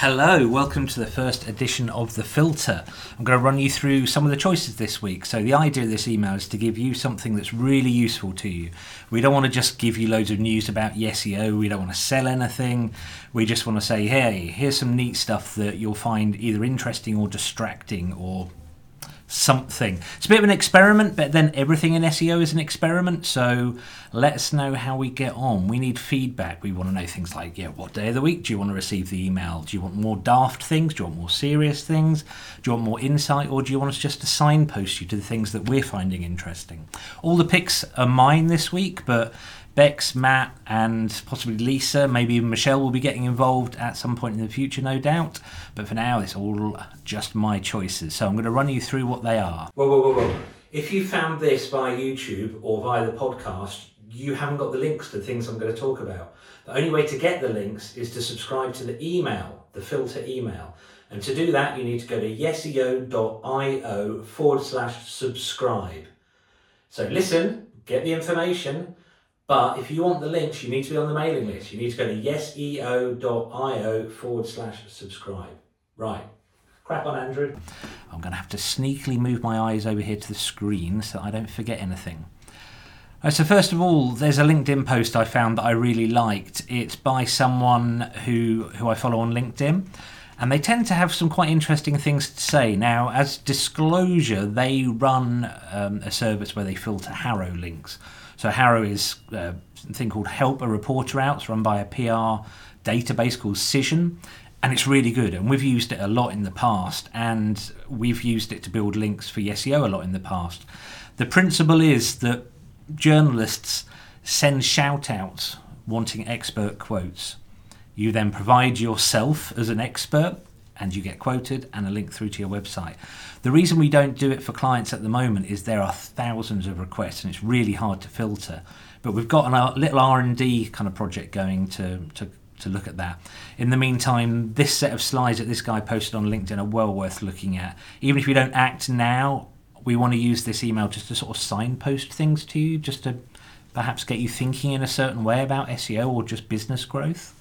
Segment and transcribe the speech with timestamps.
[0.00, 2.84] Hello, welcome to the first edition of The Filter.
[3.18, 5.26] I'm going to run you through some of the choices this week.
[5.26, 8.48] So, the idea of this email is to give you something that's really useful to
[8.48, 8.70] you.
[9.10, 11.92] We don't want to just give you loads of news about SEO, we don't want
[11.92, 12.94] to sell anything.
[13.34, 17.18] We just want to say, hey, here's some neat stuff that you'll find either interesting
[17.18, 18.48] or distracting or
[19.30, 20.00] something.
[20.16, 23.24] It's a bit of an experiment, but then everything in SEO is an experiment.
[23.24, 23.76] So
[24.12, 25.68] let us know how we get on.
[25.68, 26.62] We need feedback.
[26.62, 28.70] We want to know things like, yeah, what day of the week do you want
[28.70, 29.62] to receive the email?
[29.66, 30.94] Do you want more daft things?
[30.94, 32.22] Do you want more serious things?
[32.62, 33.48] Do you want more insight?
[33.50, 36.22] Or do you want us just to signpost you to the things that we're finding
[36.22, 36.88] interesting?
[37.22, 39.32] All the picks are mine this week, but
[39.74, 44.34] Bex, Matt, and possibly Lisa, maybe even Michelle will be getting involved at some point
[44.36, 45.40] in the future, no doubt.
[45.74, 48.14] But for now, it's all just my choices.
[48.14, 49.70] So I'm going to run you through what they are.
[49.74, 50.40] Whoa, whoa, whoa, whoa.
[50.72, 55.10] If you found this via YouTube or via the podcast, you haven't got the links
[55.10, 56.34] to the things I'm going to talk about.
[56.66, 60.22] The only way to get the links is to subscribe to the email, the filter
[60.26, 60.76] email.
[61.10, 66.04] And to do that, you need to go to yeseo.io forward slash subscribe.
[66.88, 68.94] So listen, get the information,
[69.50, 71.72] but if you want the links, you need to be on the mailing list.
[71.72, 75.58] You need to go to yeseo.io forward slash subscribe.
[75.96, 76.22] Right.
[76.84, 77.56] Crack on, Andrew.
[78.12, 81.18] I'm going to have to sneakily move my eyes over here to the screen so
[81.20, 82.26] I don't forget anything.
[83.28, 86.62] So first of all, there's a LinkedIn post I found that I really liked.
[86.68, 89.84] It's by someone who who I follow on LinkedIn,
[90.38, 92.76] and they tend to have some quite interesting things to say.
[92.76, 97.98] Now, as disclosure, they run um, a service where they filter HARO links.
[98.40, 99.52] So HARO is uh,
[99.90, 101.36] a thing called Help a Reporter Out.
[101.36, 102.42] It's run by a PR
[102.90, 104.16] database called Cision,
[104.62, 105.34] and it's really good.
[105.34, 108.96] And we've used it a lot in the past, and we've used it to build
[108.96, 110.64] links for SEO a lot in the past.
[111.18, 112.44] The principle is that
[112.94, 113.84] journalists
[114.22, 117.36] send shout outs wanting expert quotes.
[117.94, 120.38] You then provide yourself as an expert
[120.80, 122.94] and you get quoted and a link through to your website.
[123.42, 126.66] The reason we don't do it for clients at the moment is there are thousands
[126.66, 128.62] of requests and it's really hard to filter.
[129.02, 132.30] But we've got a uh, little R&D kind of project going to, to
[132.60, 133.20] to look at that.
[133.58, 136.92] In the meantime, this set of slides that this guy posted on LinkedIn are well
[136.94, 137.76] worth looking at.
[138.00, 139.48] Even if you don't act now,
[139.84, 143.04] we want to use this email just to sort of signpost things to you, just
[143.04, 143.16] to
[143.72, 147.34] perhaps get you thinking in a certain way about SEO or just business growth.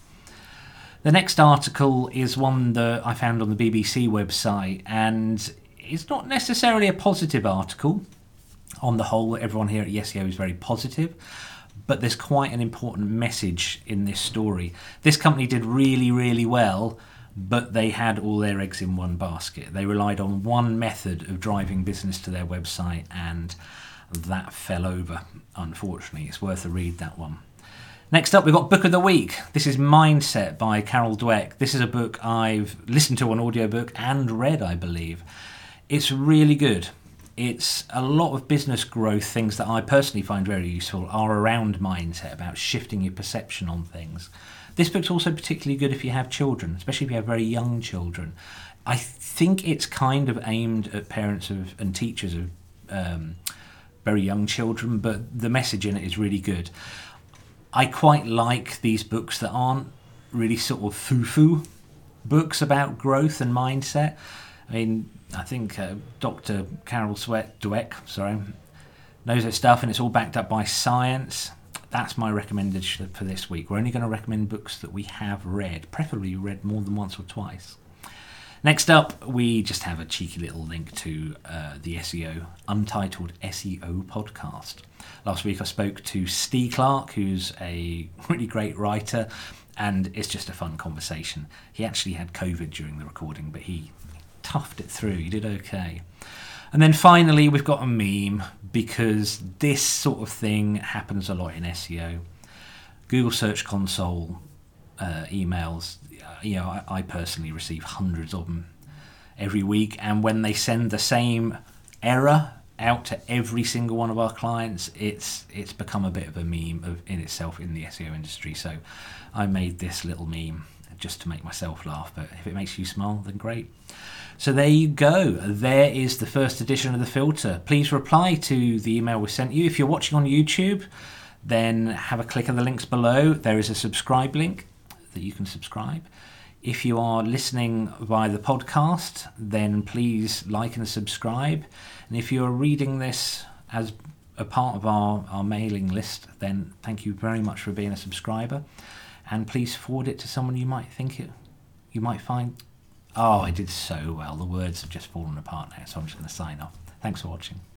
[1.01, 6.27] The next article is one that I found on the BBC website, and it's not
[6.27, 8.01] necessarily a positive article.
[8.81, 11.15] On the whole, everyone here at Yeseo is very positive,
[11.87, 14.73] but there's quite an important message in this story.
[15.03, 16.99] This company did really, really well,
[17.35, 19.71] but they had all their eggs in one basket.
[19.71, 23.55] They relied on one method of driving business to their website, and
[24.11, 25.21] that fell over,
[25.55, 26.27] unfortunately.
[26.27, 27.37] It's worth a read, that one.
[28.12, 29.38] Next up, we've got Book of the Week.
[29.53, 31.59] This is Mindset by Carol Dweck.
[31.59, 35.24] This is a book I've listened to on audiobook and read, I believe.
[35.90, 36.90] It's really good.
[37.38, 41.78] It's a lot of business growth things that I personally find very useful are around
[41.78, 44.31] mindset, about shifting your perception on things.
[44.76, 47.80] This book's also particularly good if you have children, especially if you have very young
[47.80, 48.34] children.
[48.88, 52.50] I think it's kind of aimed at parents of and teachers of
[52.90, 53.36] um,
[54.03, 56.72] very young children, but the message in it is really good.
[57.74, 59.88] I quite like these books that aren't
[60.31, 61.63] really sort of foo-foo
[62.25, 64.18] books about growth and mindset.
[64.69, 66.66] I mean, I think uh, Dr.
[66.85, 68.40] Carol Sweat Dweck, sorry,
[69.25, 71.52] knows her stuff, and it's all backed up by science.
[71.91, 73.69] That's my recommendation for this week.
[73.69, 77.19] We're only going to recommend books that we have read, preferably read more than once
[77.19, 77.78] or twice.
[78.62, 84.03] Next up, we just have a cheeky little link to uh, the SEO Untitled SEO
[84.03, 84.78] podcast.
[85.25, 89.30] Last week I spoke to Steve Clark, who's a really great writer,
[89.78, 91.47] and it's just a fun conversation.
[91.72, 93.92] He actually had COVID during the recording, but he
[94.44, 95.16] toughed it through.
[95.16, 96.02] He did okay.
[96.74, 98.44] And then finally, we've got a meme
[98.74, 102.20] because this sort of thing happens a lot in SEO.
[103.08, 104.41] Google Search Console
[104.99, 105.97] uh, emails,
[106.41, 108.67] you know, I, I personally receive hundreds of them
[109.37, 111.57] every week, and when they send the same
[112.03, 116.37] error out to every single one of our clients, it's it's become a bit of
[116.37, 118.53] a meme of, in itself in the SEO industry.
[118.53, 118.78] So
[119.34, 120.66] I made this little meme
[120.97, 122.11] just to make myself laugh.
[122.16, 123.72] But if it makes you smile, then great.
[124.37, 125.31] So there you go.
[125.31, 127.61] There is the first edition of the filter.
[127.66, 129.66] Please reply to the email we sent you.
[129.66, 130.85] If you're watching on YouTube,
[131.43, 133.34] then have a click of the links below.
[133.34, 134.67] There is a subscribe link
[135.19, 136.05] that you can subscribe.
[136.61, 141.66] If you are listening via the podcast, then please like and subscribe.
[142.07, 143.93] And if you're reading this as
[144.37, 147.97] a part of our, our mailing list, then thank you very much for being a
[147.97, 148.63] subscriber.
[149.29, 151.29] And please forward it to someone you might think it
[151.91, 152.55] you might find,
[153.16, 154.35] oh, I did so well.
[154.35, 156.73] The words have just fallen apart now, so I'm just going to sign off.
[157.01, 157.59] Thanks for watching.